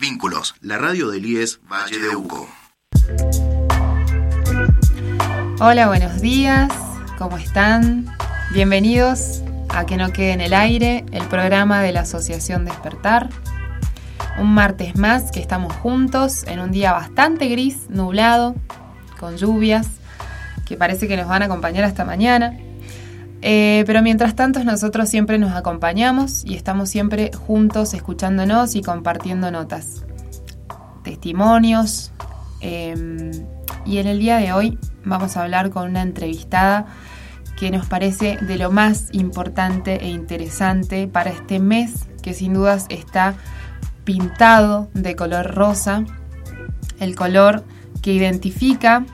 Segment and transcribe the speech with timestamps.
[0.00, 2.48] Vínculos, la radio del IES Valle de Uco.
[5.60, 6.72] Hola, buenos días,
[7.18, 8.06] ¿cómo están?
[8.54, 13.28] Bienvenidos a Que no quede en el aire, el programa de la Asociación Despertar.
[14.38, 18.54] Un martes más que estamos juntos en un día bastante gris, nublado,
[19.18, 19.86] con lluvias,
[20.64, 22.56] que parece que nos van a acompañar hasta mañana.
[23.42, 29.50] Eh, pero mientras tanto nosotros siempre nos acompañamos y estamos siempre juntos escuchándonos y compartiendo
[29.50, 30.04] notas,
[31.02, 32.12] testimonios.
[32.60, 33.30] Em,
[33.86, 36.86] y en el día de hoy vamos a hablar con una entrevistada
[37.58, 42.86] que nos parece de lo más importante e interesante para este mes que sin dudas
[42.90, 43.34] está
[44.04, 46.04] pintado de color rosa,
[46.98, 47.64] el color
[48.02, 49.04] que identifica,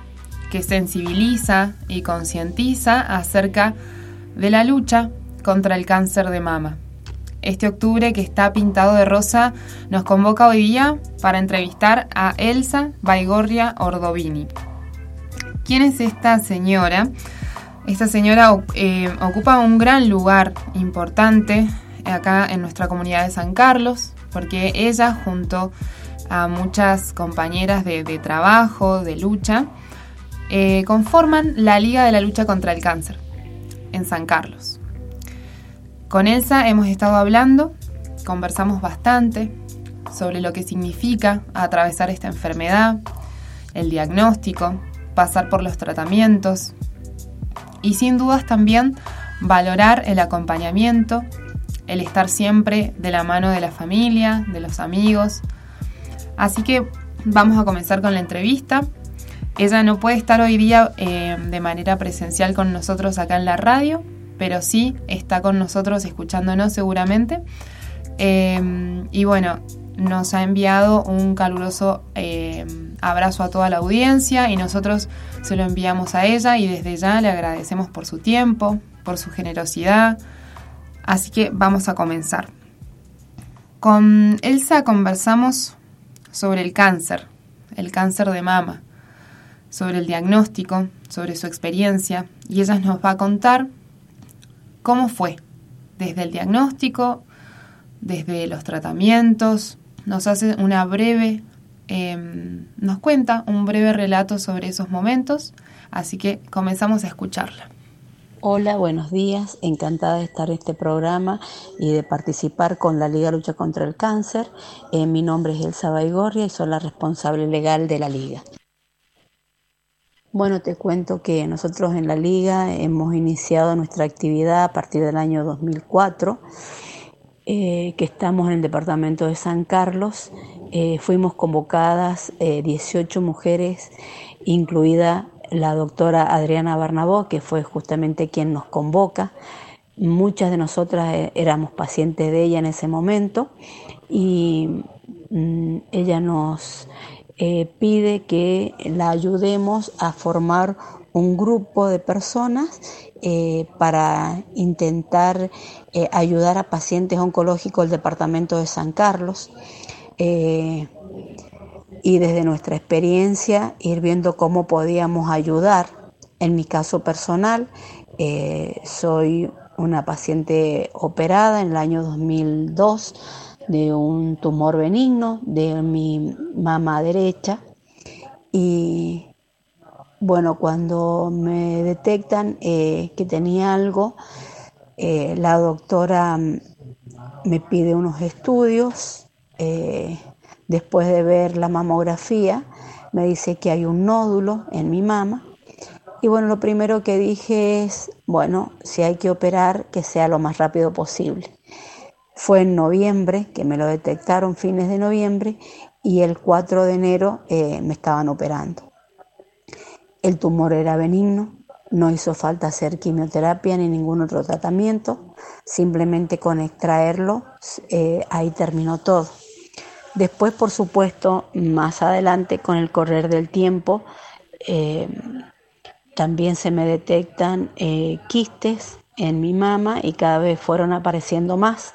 [0.51, 3.96] que sensibiliza y concientiza acerca de
[4.37, 5.11] de la lucha
[5.43, 6.77] contra el cáncer de mama.
[7.43, 9.55] Este octubre que está pintado de rosa
[9.89, 14.47] nos convoca hoy día para entrevistar a Elsa Baigorria Ordovini.
[15.65, 17.09] ¿Quién es esta señora?
[17.87, 21.69] Esta señora eh, ocupa un gran lugar importante
[22.05, 25.73] acá en nuestra comunidad de San Carlos, porque ella junto
[26.29, 29.67] a muchas compañeras de, trabajo, de lucha,
[30.51, 33.26] eh, conforman la Liga de la Lucha contra el Cáncer
[33.97, 34.81] en San Carlos.
[36.09, 37.75] Con Elsa hemos estado hablando,
[38.25, 39.53] conversamos bastante
[40.17, 43.01] sobre lo que significa atravesar esta enfermedad,
[43.75, 44.81] el diagnóstico,
[45.15, 46.75] pasar por los tratamientos
[47.83, 48.97] y sin dudas también
[49.41, 51.23] valorar el acompañamiento,
[51.87, 55.43] el estar siempre de la mano de la familia, de los amigos.
[56.37, 56.89] Así que
[57.25, 58.83] vamos a comenzar con la entrevista.
[59.59, 63.57] Ella no puede estar hoy día eh, de manera presencial con nosotros acá en la
[63.57, 64.03] radio,
[64.37, 67.43] pero sí está con nosotros escuchándonos seguramente.
[68.19, 69.61] Eh, y bueno,
[69.97, 72.67] nos ha enviado un caluroso eh,
[73.01, 75.09] abrazo a toda la audiencia y nosotros
[75.41, 79.31] se lo enviamos a ella y desde ya le agradecemos por su tiempo, por su
[79.31, 80.19] generosidad.
[81.03, 82.51] Así que vamos a comenzar.
[83.81, 85.77] Con Elsa conversamos
[86.31, 87.27] sobre el cáncer,
[87.75, 88.83] el cáncer de mama
[89.71, 93.69] sobre el diagnóstico, sobre su experiencia, y ella nos va a contar
[94.83, 95.37] cómo fue,
[95.99, 97.25] desde el diagnóstico,
[98.01, 101.43] desde los tratamientos, nos hace una breve,
[101.89, 105.53] em, nos cuenta un breve relato sobre esos momentos,
[105.91, 107.69] así que comenzamos a escucharla.
[108.41, 109.59] Hola, buenos días.
[109.63, 111.41] Encantada de estar en este programa
[111.81, 114.47] y de participar con la Liga Lucha contra el Cáncer.
[114.93, 118.43] Eh, mi nombre es Elsa Baigorria y soy la responsable legal de la Liga.
[120.37, 125.17] Bueno, te cuento que nosotros en la liga hemos iniciado nuestra actividad a partir del
[125.17, 126.39] año 2004,
[127.47, 130.33] eh, que estamos en el departamento de San Carlos.
[130.73, 133.91] Eh, fuimos convocadas 18 eh, mujeres,
[134.45, 139.33] incluida la doctora Adriana Barnabó, que fue justamente quien nos convoca.
[139.97, 143.49] Muchas de nosotras éramos pacientes de ella en ese momento
[144.11, 144.85] y
[145.31, 146.89] mm, ella nos
[147.39, 150.79] eh, pide que la ayudemos a formar
[151.13, 152.81] un grupo de personas
[153.21, 155.51] eh, para intentar
[155.93, 159.51] eh, ayudar a pacientes oncológicos del departamento de San Carlos
[160.19, 160.89] y
[162.19, 166.15] desde nuestra experiencia ir viendo cómo podíamos ayudar.
[166.39, 167.69] En mi caso personal,
[168.83, 173.15] soy una paciente operada en el año 2002
[173.69, 177.61] de un tumor benigno de mi mama derecha
[178.53, 179.27] y
[180.21, 184.17] bueno, cuando me detectan eh, que tenía algo,
[184.97, 186.39] eh, la doctora
[187.45, 189.27] me pide unos estudios.
[189.59, 190.19] Eh,
[190.69, 192.65] después de ver la mamografía,
[193.13, 195.45] me dice que hay un nódulo en mi mama.
[196.23, 200.39] Y bueno, lo primero que dije es, bueno, si hay que operar, que sea lo
[200.39, 201.56] más rápido posible.
[202.39, 205.59] Fue en noviembre que me lo detectaron, fines de noviembre,
[206.03, 208.93] y el 4 de enero eh, me estaban operando.
[210.23, 211.57] El tumor era benigno,
[211.91, 215.35] no hizo falta hacer quimioterapia ni ningún otro tratamiento,
[215.65, 217.43] simplemente con extraerlo,
[217.89, 219.29] eh, ahí terminó todo.
[220.15, 224.05] Después, por supuesto, más adelante, con el correr del tiempo,
[224.69, 225.09] eh,
[226.15, 227.71] también se me detectan
[228.29, 231.95] quistes en mi mama y cada vez fueron apareciendo más.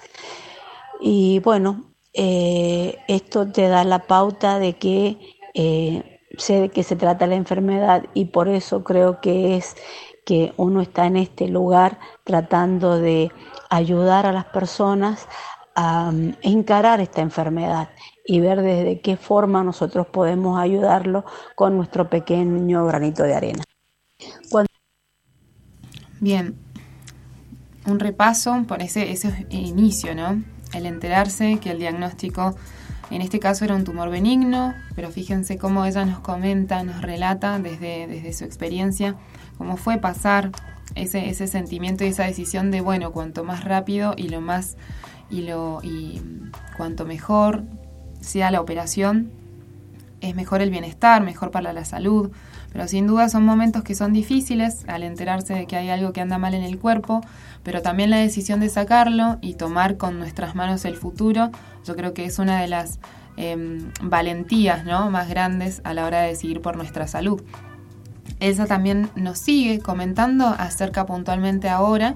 [0.99, 5.17] Y bueno, eh, esto te da la pauta de que
[5.53, 9.75] eh, sé de qué se trata la enfermedad y por eso creo que es
[10.25, 13.31] que uno está en este lugar tratando de
[13.69, 15.27] ayudar a las personas
[15.75, 17.89] a mm, encarar esta enfermedad
[18.25, 21.25] y ver desde qué forma nosotros podemos ayudarlo
[21.55, 23.63] con nuestro pequeño granito de arena.
[26.19, 26.55] Bien,
[27.85, 30.41] un repaso por ese, ese inicio, ¿no?
[30.73, 32.55] El enterarse que el diagnóstico
[33.11, 37.59] en este caso era un tumor benigno, pero fíjense cómo ella nos comenta, nos relata
[37.59, 39.15] desde, desde su experiencia
[39.57, 40.51] cómo fue pasar
[40.95, 44.77] ese, ese sentimiento y esa decisión de, bueno, cuanto más rápido y lo más
[45.29, 46.21] y lo y
[46.75, 47.63] cuanto mejor
[48.21, 49.31] sea la operación,
[50.21, 52.31] es mejor el bienestar, mejor para la salud,
[52.71, 56.21] pero sin duda son momentos que son difíciles al enterarse de que hay algo que
[56.21, 57.21] anda mal en el cuerpo,
[57.63, 61.51] pero también la decisión de sacarlo y tomar con nuestras manos el futuro,
[61.85, 62.99] yo creo que es una de las
[63.35, 65.09] em, valentías ¿no?
[65.11, 67.41] más grandes a la hora de decidir por nuestra salud.
[68.39, 72.15] Elsa también nos sigue comentando acerca puntualmente ahora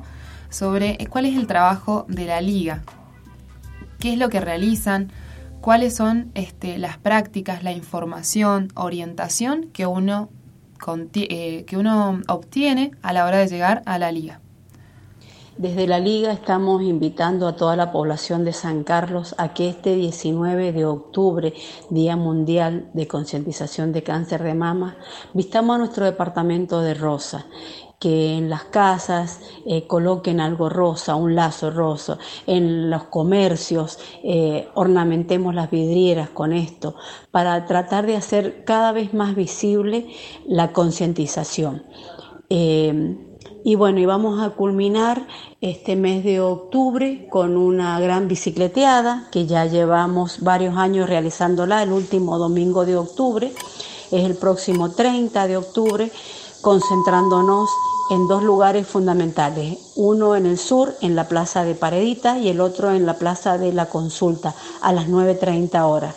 [0.50, 2.82] sobre eh, cuál es el trabajo de la liga,
[4.00, 5.12] qué es lo que realizan,
[5.66, 10.30] cuáles son este, las prácticas, la información, orientación que uno,
[11.16, 14.42] eh, que uno obtiene a la hora de llegar a la liga.
[15.58, 19.96] Desde la Liga estamos invitando a toda la población de San Carlos a que este
[19.96, 21.54] 19 de octubre,
[21.90, 24.98] Día Mundial de Concientización de Cáncer de Mama,
[25.34, 27.48] vistamos a nuestro departamento de rosa
[28.00, 34.70] que en las casas eh, coloquen algo rosa, un lazo rosa, en los comercios eh,
[34.76, 36.96] ornamentemos las vidrieras con esto,
[37.32, 40.08] para tratar de hacer cada vez más visible
[40.46, 41.84] la concientización.
[42.50, 43.18] Eh,
[43.68, 45.26] y bueno, y vamos a culminar
[45.60, 51.92] este mes de octubre con una gran bicicleteada que ya llevamos varios años realizándola el
[51.92, 53.52] último domingo de octubre.
[54.12, 56.12] Es el próximo 30 de octubre,
[56.66, 57.70] concentrándonos
[58.10, 62.60] en dos lugares fundamentales, uno en el sur, en la Plaza de Paredita, y el
[62.60, 66.16] otro en la Plaza de la Consulta, a las 9.30 horas.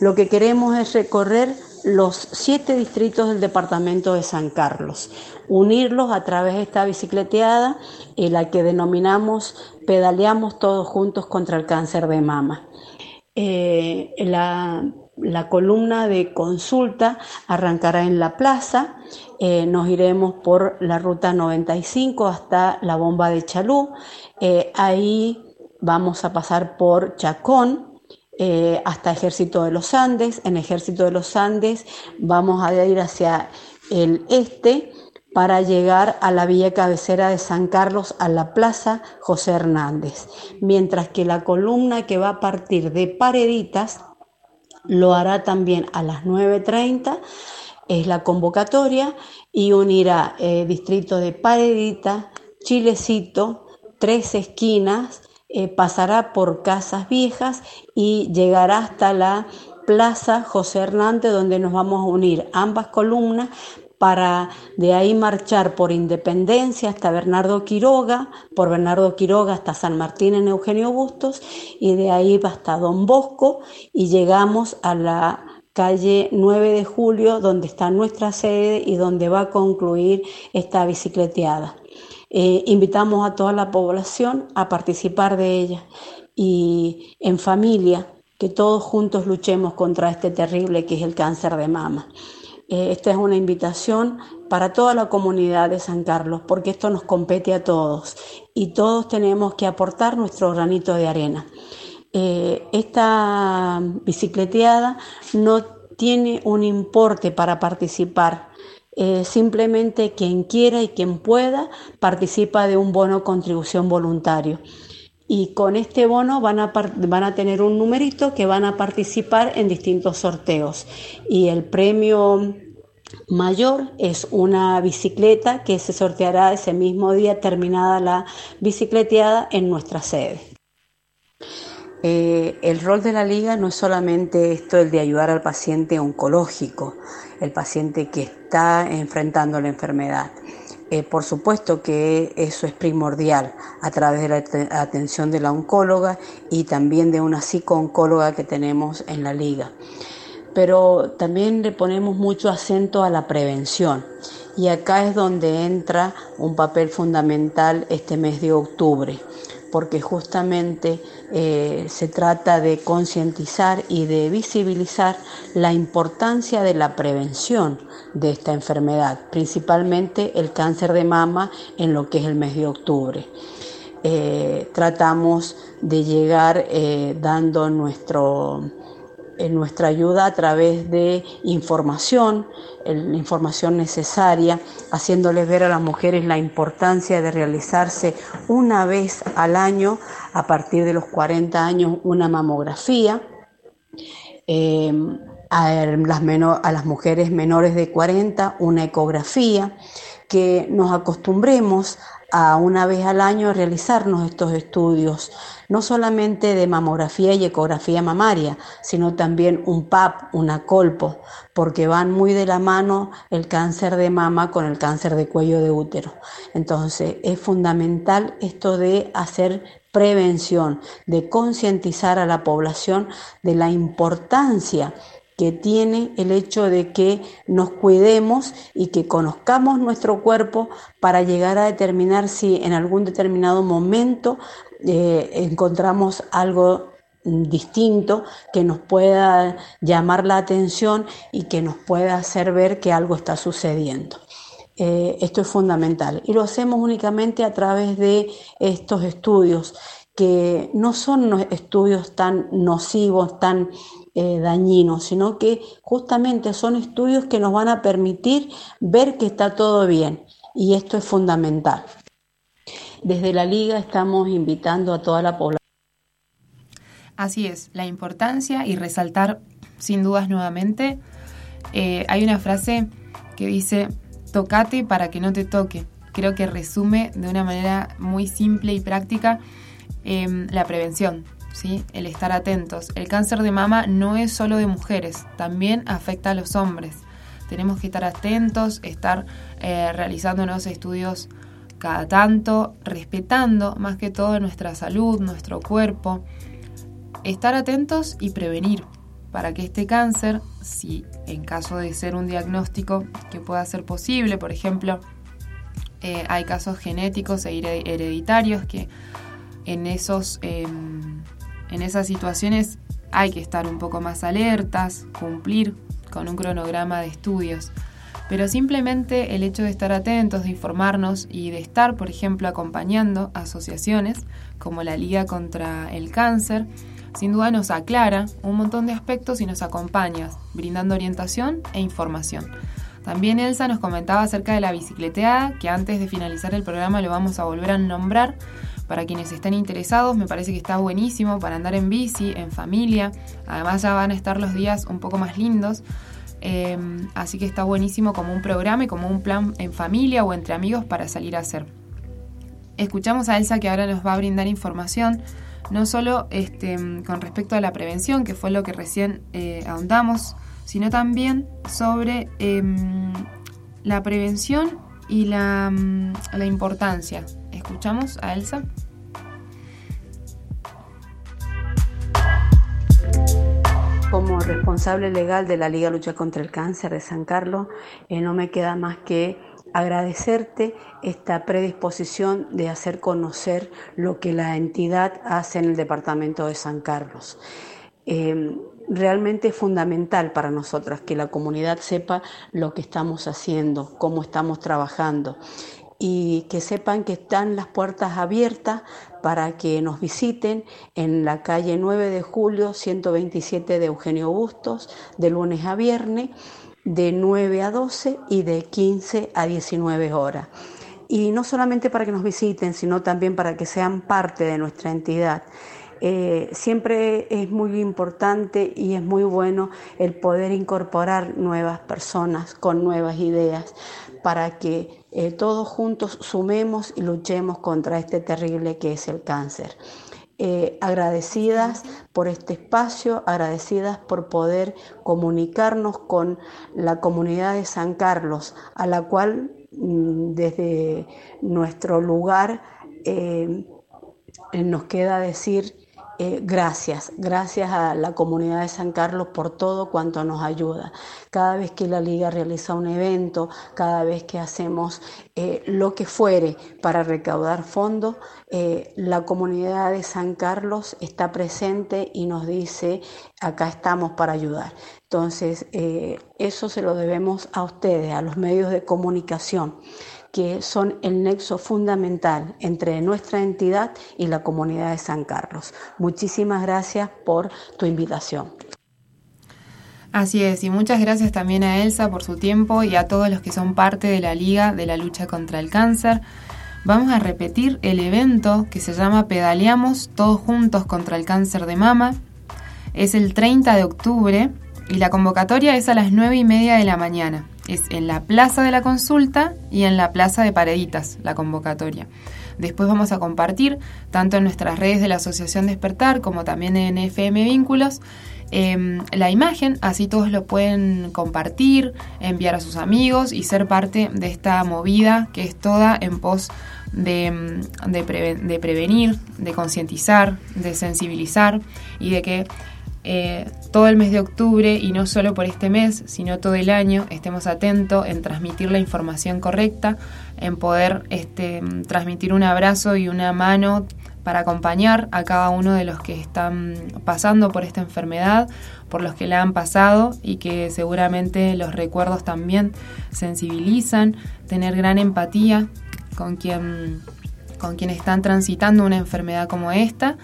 [0.00, 1.54] Lo que queremos es recorrer
[1.84, 5.10] los siete distritos del departamento de San Carlos,
[5.46, 7.76] unirlos a través de esta bicicleteada
[8.16, 9.54] en la que denominamos
[9.86, 12.66] Pedaleamos todos juntos contra el cáncer de mama.
[13.34, 14.84] Eh, la,
[15.48, 18.96] columna de consulta arrancará en la plaza,
[19.38, 23.90] eh, nos iremos por la ruta 95 hasta la bomba de Chalú,
[24.40, 25.42] eh, ahí
[25.80, 27.92] vamos a pasar por Chacón,
[28.38, 30.40] eh, hasta Ejército de los Andes.
[30.44, 31.84] En Ejército de los Andes
[32.18, 33.50] vamos a ir hacia
[33.90, 34.92] el este
[35.34, 40.28] para llegar a la vía cabecera de San Carlos, a la Plaza José Hernández.
[40.60, 44.00] Mientras que la columna que va a partir de Pareditas
[44.84, 47.18] lo hará también a las 9.30,
[47.88, 49.14] es la convocatoria,
[49.52, 52.26] y unirá eh, distrito de Pareditas,
[52.64, 53.66] Chilecito,
[53.98, 57.62] Tres Esquinas, eh, pasará por Casas Viejas
[57.94, 59.46] y llegará hasta la
[59.86, 63.50] Plaza José Hernández, donde nos vamos a unir ambas columnas
[64.02, 70.34] para de ahí marchar por Independencia hasta Bernardo Quiroga, por Bernardo Quiroga hasta San Martín
[70.34, 71.40] en Eugenio Bustos
[71.78, 73.60] y de ahí hasta Don Bosco
[73.92, 79.42] y llegamos a la calle 9 de Julio, donde está nuestra sede y donde va
[79.42, 80.22] a concluir
[80.52, 81.76] esta bicicleteada.
[82.28, 85.84] Eh, invitamos a toda la población a participar de ella
[86.34, 91.68] y en familia, que todos juntos luchemos contra este terrible que es el cáncer de
[91.68, 92.08] mama.
[92.72, 94.16] Eh, esta es una invitación
[94.48, 98.16] para toda la comunidad de San Carlos, porque esto nos compete a todos
[98.54, 101.46] y todos tenemos que aportar nuestro granito de arena.
[102.14, 104.96] Eh, esta bicicleteada
[105.34, 105.62] no
[105.98, 108.48] tiene un importe para participar,
[108.96, 111.68] eh, simplemente quien quiera y quien pueda
[112.00, 114.60] participa de un bono contribución voluntario.
[115.34, 119.52] Y con este bono van a, van a tener un numerito que van a participar
[119.54, 120.86] en distintos sorteos.
[121.26, 122.54] Y el premio
[123.28, 128.26] mayor es una bicicleta que se sorteará ese mismo día terminada la
[128.60, 130.38] bicicleteada en nuestra sede.
[132.02, 135.98] Eh, el rol de la liga no es solamente esto, el de ayudar al paciente
[135.98, 136.96] oncológico,
[137.40, 140.30] el paciente que está enfrentando la enfermedad.
[140.92, 146.18] Eh, por supuesto que eso es primordial a través de la atención de la oncóloga
[146.50, 149.70] y también de una psico-oncóloga que tenemos en la liga.
[150.52, 154.04] Pero también le ponemos mucho acento a la prevención
[154.54, 159.18] y acá es donde entra un papel fundamental este mes de octubre
[159.72, 161.00] porque justamente
[161.32, 165.16] eh, se trata de concientizar y de visibilizar
[165.54, 167.80] la importancia de la prevención
[168.12, 172.66] de esta enfermedad, principalmente el cáncer de mama en lo que es el mes de
[172.66, 173.26] octubre.
[174.04, 178.64] eh, tratamos de llegar eh, dando nuestro,
[179.50, 182.46] nuestra ayuda a través de información,
[182.84, 188.14] la información necesaria, haciéndoles ver a las mujeres la importancia de realizarse
[188.48, 189.98] una vez al año,
[190.32, 193.20] a partir de los 40 años, una mamografía.
[194.46, 194.92] Eh,
[195.52, 196.22] a, las
[196.62, 199.76] a las mujeres menores de 40 una ecografía,
[200.28, 201.98] que nos acostumbremos
[202.32, 205.30] a una vez al año realizarnos estos estudios,
[205.68, 211.18] no solamente de mamografía y ecografía mamaria, sino también un PAP, una colpo,
[211.52, 215.60] porque van muy de la mano el cáncer de mama con el cáncer de cuello
[215.60, 216.14] de útero.
[216.54, 223.08] Entonces es fundamental esto de hacer prevención, de concientizar a la población
[223.42, 224.94] de la importancia
[225.36, 230.68] que tiene el hecho de que nos cuidemos y que conozcamos nuestro cuerpo
[231.00, 234.38] para llegar a determinar si en algún determinado momento
[234.84, 236.92] eh, encontramos algo
[237.24, 243.14] distinto que nos pueda llamar la atención y que nos pueda hacer ver que algo
[243.14, 244.16] está sucediendo.
[244.76, 249.74] Eh, esto es fundamental y lo hacemos únicamente a través de estos estudios
[250.14, 253.70] que no son estudios tan nocivos, tan
[254.14, 258.50] eh, dañinos, sino que justamente son estudios que nos van a permitir
[258.80, 261.84] ver que está todo bien y esto es fundamental.
[263.02, 265.58] Desde la liga estamos invitando a toda la población.
[267.16, 269.40] Así es, la importancia y resaltar
[269.78, 271.00] sin dudas nuevamente,
[271.72, 272.88] eh, hay una frase
[273.36, 273.88] que dice,
[274.32, 275.86] tocate para que no te toque.
[276.12, 279.40] Creo que resume de una manera muy simple y práctica
[280.04, 281.24] em, la prevención.
[281.92, 282.90] El estar atentos.
[282.96, 286.96] El cáncer de mama no es solo de mujeres, también afecta a los hombres.
[287.48, 289.26] Tenemos que estar atentos, estar
[289.60, 291.28] eh, realizándonos estudios
[291.78, 296.24] cada tanto, respetando más que todo nuestra salud, nuestro cuerpo.
[297.22, 298.84] Estar atentos y prevenir
[299.30, 304.36] para que este cáncer, si en caso de ser un diagnóstico que pueda ser posible,
[304.36, 304.98] por ejemplo,
[306.00, 308.88] eh, hay casos genéticos e hereditarios que
[309.64, 311.22] en esos em,
[311.72, 312.78] en esas situaciones
[313.10, 315.74] hay que estar un poco más alertas, cumplir
[316.10, 317.72] con un cronograma de estudios.
[318.28, 323.30] Pero simplemente el hecho de estar atentos, de informarnos y de estar, por ejemplo, acompañando
[323.34, 324.24] asociaciones
[324.58, 326.66] como la Liga contra el Cáncer,
[327.18, 332.46] sin duda nos aclara un montón de aspectos y nos acompaña, brindando orientación e información.
[333.04, 337.10] También Elsa nos comentaba acerca de la bicicleteada, que antes de finalizar el programa lo
[337.10, 338.36] vamos a volver a nombrar,
[338.86, 343.12] para quienes estén interesados, me parece que está buenísimo para andar en bici, en familia.
[343.46, 345.82] Además ya van a estar los días un poco más lindos.
[346.40, 346.76] Eh,
[347.14, 350.54] así que está buenísimo como un programa y como un plan en familia o entre
[350.54, 351.66] amigos para salir a hacer.
[352.76, 355.22] Escuchamos a Elsa que ahora nos va a brindar información,
[355.70, 360.34] no solo este, con respecto a la prevención, que fue lo que recién eh, ahondamos,
[360.64, 363.12] sino también sobre em,
[363.84, 364.78] la prevención
[365.12, 367.26] y la, mm, la importancia.
[367.52, 368.62] ¿Escuchamos a Elsa?
[374.10, 377.66] Como responsable legal de la Liga Lucha contra el Cáncer de San Carlos,
[378.08, 379.38] eh, no me queda más que
[379.74, 386.54] agradecerte esta predisposición de hacer conocer lo que la entidad hace en el departamento de
[386.54, 387.38] San Carlos.
[388.06, 388.56] Eh,
[388.88, 394.60] realmente es fundamental para nosotras que la comunidad sepa lo que estamos haciendo, cómo estamos
[394.60, 395.36] trabajando
[395.98, 398.82] y que sepan que están las puertas abiertas
[399.22, 400.64] para que nos visiten
[400.96, 406.30] en la calle 9 de julio 127 de Eugenio Bustos de lunes a viernes
[406.84, 410.48] de 9 a 12 y de 15 a 19 horas.
[411.06, 414.90] Y no solamente para que nos visiten, sino también para que sean parte de nuestra
[414.90, 415.44] entidad.
[416.04, 422.82] Eh, siempre es muy importante y es muy bueno el poder incorporar nuevas personas con
[422.82, 423.72] nuevas ideas
[424.20, 429.76] para que eh, todos juntos sumemos y luchemos contra este terrible que es el cáncer.
[430.38, 436.40] Eh, agradecidas por este espacio, agradecidas por poder comunicarnos con
[436.74, 441.06] la comunidad de San Carlos, a la cual mm, desde
[441.42, 442.60] nuestro lugar
[444.52, 445.81] nos queda decir
[446.18, 450.92] eh, gracias, gracias a la comunidad de San Carlos por todo cuanto nos ayuda.
[451.30, 455.00] Cada vez que la liga realiza un evento, cada vez que hacemos
[455.34, 458.16] eh, lo que fuere para recaudar fondos,
[458.50, 463.00] eh, la comunidad de San Carlos está presente y nos dice,
[463.40, 464.72] acá estamos para ayudar.
[465.04, 465.66] Entonces,
[466.38, 469.78] eso se lo debemos a ustedes, a los medios de comunicación
[470.32, 475.74] que son el nexo fundamental entre nuestra entidad y la comunidad de San Carlos.
[475.98, 478.52] Muchísimas gracias por tu invitación.
[480.10, 483.40] Así es, y muchas gracias también a Elsa por su tiempo y a todos los
[483.40, 486.22] que son parte de la Liga de la Lucha contra el Cáncer.
[486.84, 491.76] Vamos a repetir el evento que se llama Pedaleamos todos juntos contra el cáncer de
[491.76, 492.14] mama.
[492.92, 494.50] Es el 30 de octubre
[494.88, 497.46] y la convocatoria es a las 9 y media de la mañana.
[497.68, 502.06] Es en la Plaza de la Consulta y en la Plaza de Pareditas la convocatoria.
[502.58, 503.78] Después vamos a compartir,
[504.10, 508.00] tanto en nuestras redes de la Asociación Despertar como también en FM Vínculos,
[508.54, 514.10] Em, la imagen, así todos lo pueden compartir, enviar a sus amigos y ser parte
[514.12, 516.50] de esta movida que es toda en pos
[516.92, 521.62] de, em, de, prevenir, de concientizar, de sensibilizar
[521.98, 522.46] y de que
[523.04, 526.70] eh, todo el mes de octubre y no solo por este mes, sino todo el
[526.70, 529.96] año estemos atentos en transmitir la información correcta,
[530.36, 533.86] en poder este, transmitir un abrazo y una mano
[534.22, 538.48] para acompañar a cada uno de los que están pasando por esta enfermedad,
[538.88, 542.72] por los que la han pasado y que seguramente los recuerdos también
[543.10, 545.66] sensibilizan, tener gran empatía
[546.14, 547.00] con quien,
[547.58, 550.16] con quien están transitando una enfermedad como esta.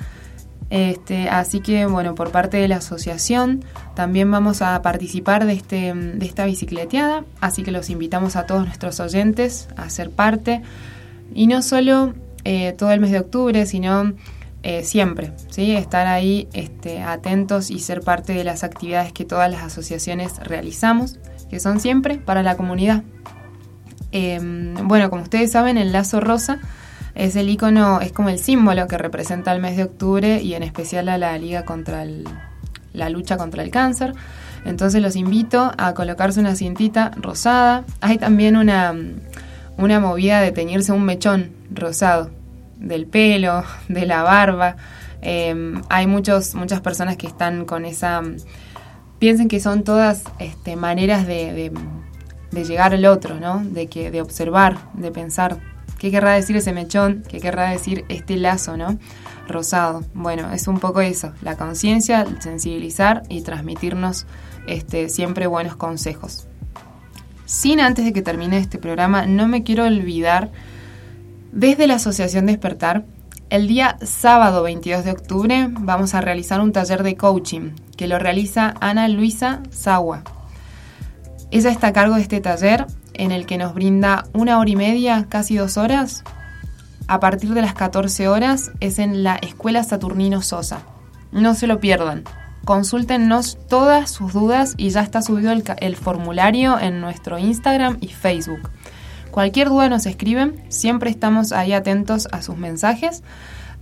[0.70, 5.94] Este, así que bueno, por parte de la asociación también vamos a participar de, este,
[5.94, 10.60] de esta bicicleteada, así que los invitamos a todos nuestros oyentes a ser parte
[11.34, 12.12] y no solo
[12.44, 14.12] eh, todo el mes de octubre, sino
[14.62, 15.74] eh, siempre, ¿sí?
[15.74, 21.18] estar ahí este, atentos y ser parte de las actividades que todas las asociaciones realizamos,
[21.48, 23.04] que son siempre para la comunidad.
[24.12, 26.60] Em, bueno, como ustedes saben, el lazo rosa
[27.18, 30.62] es el icono, es como el símbolo que representa el mes de octubre y en
[30.62, 32.06] especial a la Liga contra
[32.92, 34.14] la lucha contra el cáncer.
[34.64, 37.84] Entonces los invito a colocarse una cintita rosada.
[38.00, 38.94] Hay también una,
[39.76, 42.30] una movida de teñirse un mechón rosado
[42.76, 44.76] del pelo, de la barba.
[45.20, 48.22] Em, hay muchos, muchas personas que están con esa...
[49.18, 51.72] Piensen que son todas este, maneras de,
[52.52, 53.60] de, llegar al otro, ¿no?
[53.64, 55.58] De, que, de observar, de pensar
[55.98, 58.98] qué querrá decir ese mechón, qué querrá decir este lazo, ¿no?
[59.46, 60.04] Rosado.
[60.14, 64.26] Bueno, es un poco eso, la conciencia, sensibilizar y transmitirnos
[64.66, 66.46] este, siempre buenos consejos.
[67.44, 70.50] Sin antes de que termine este programa, no me quiero olvidar
[71.52, 73.04] desde la Asociación Despertar,
[73.48, 78.18] el día sábado 22 de octubre vamos a realizar un taller de coaching que lo
[78.18, 80.22] realiza Ana Luisa Sagua.
[81.50, 82.86] Ella está a cargo de este taller
[83.18, 86.24] en el que nos brinda una hora y media, casi dos horas.
[87.06, 90.80] A partir de las 14 horas es en la Escuela Saturnino Sosa.
[91.32, 92.24] No se lo pierdan.
[92.64, 98.08] Consúltenos todas sus dudas y ya está subido el, el formulario en nuestro Instagram y
[98.08, 98.70] Facebook.
[99.30, 103.22] Cualquier duda nos escriben, siempre estamos ahí atentos a sus mensajes,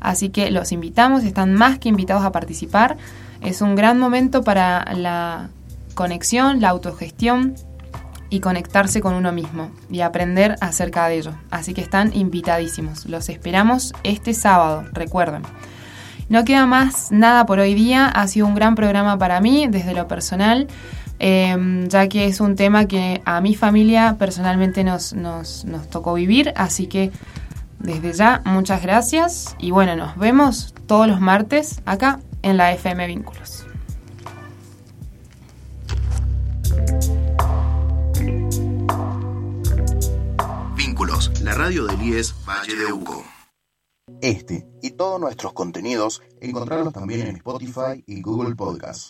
[0.00, 2.96] así que los invitamos, están más que invitados a participar.
[3.40, 5.48] Es un gran momento para la
[5.94, 7.54] conexión, la autogestión
[8.30, 11.32] y conectarse con uno mismo y aprender acerca de ello.
[11.50, 13.06] Así que están invitadísimos.
[13.06, 15.42] Los esperamos este sábado, recuerden.
[16.28, 18.06] No queda más nada por hoy día.
[18.06, 20.66] Ha sido un gran programa para mí desde lo personal.
[21.18, 26.12] Em, ya que es un tema que a mi familia personalmente nos, nos, nos tocó
[26.12, 27.10] vivir, así que
[27.78, 33.06] desde ya muchas gracias y bueno, nos vemos todos los martes acá en la FM
[33.06, 33.65] Vínculos.
[41.56, 43.24] Radio del IES Valle de Uco.
[44.20, 49.04] Este y todos nuestros contenidos encontrarlos también en Spotify y Google Podcasts.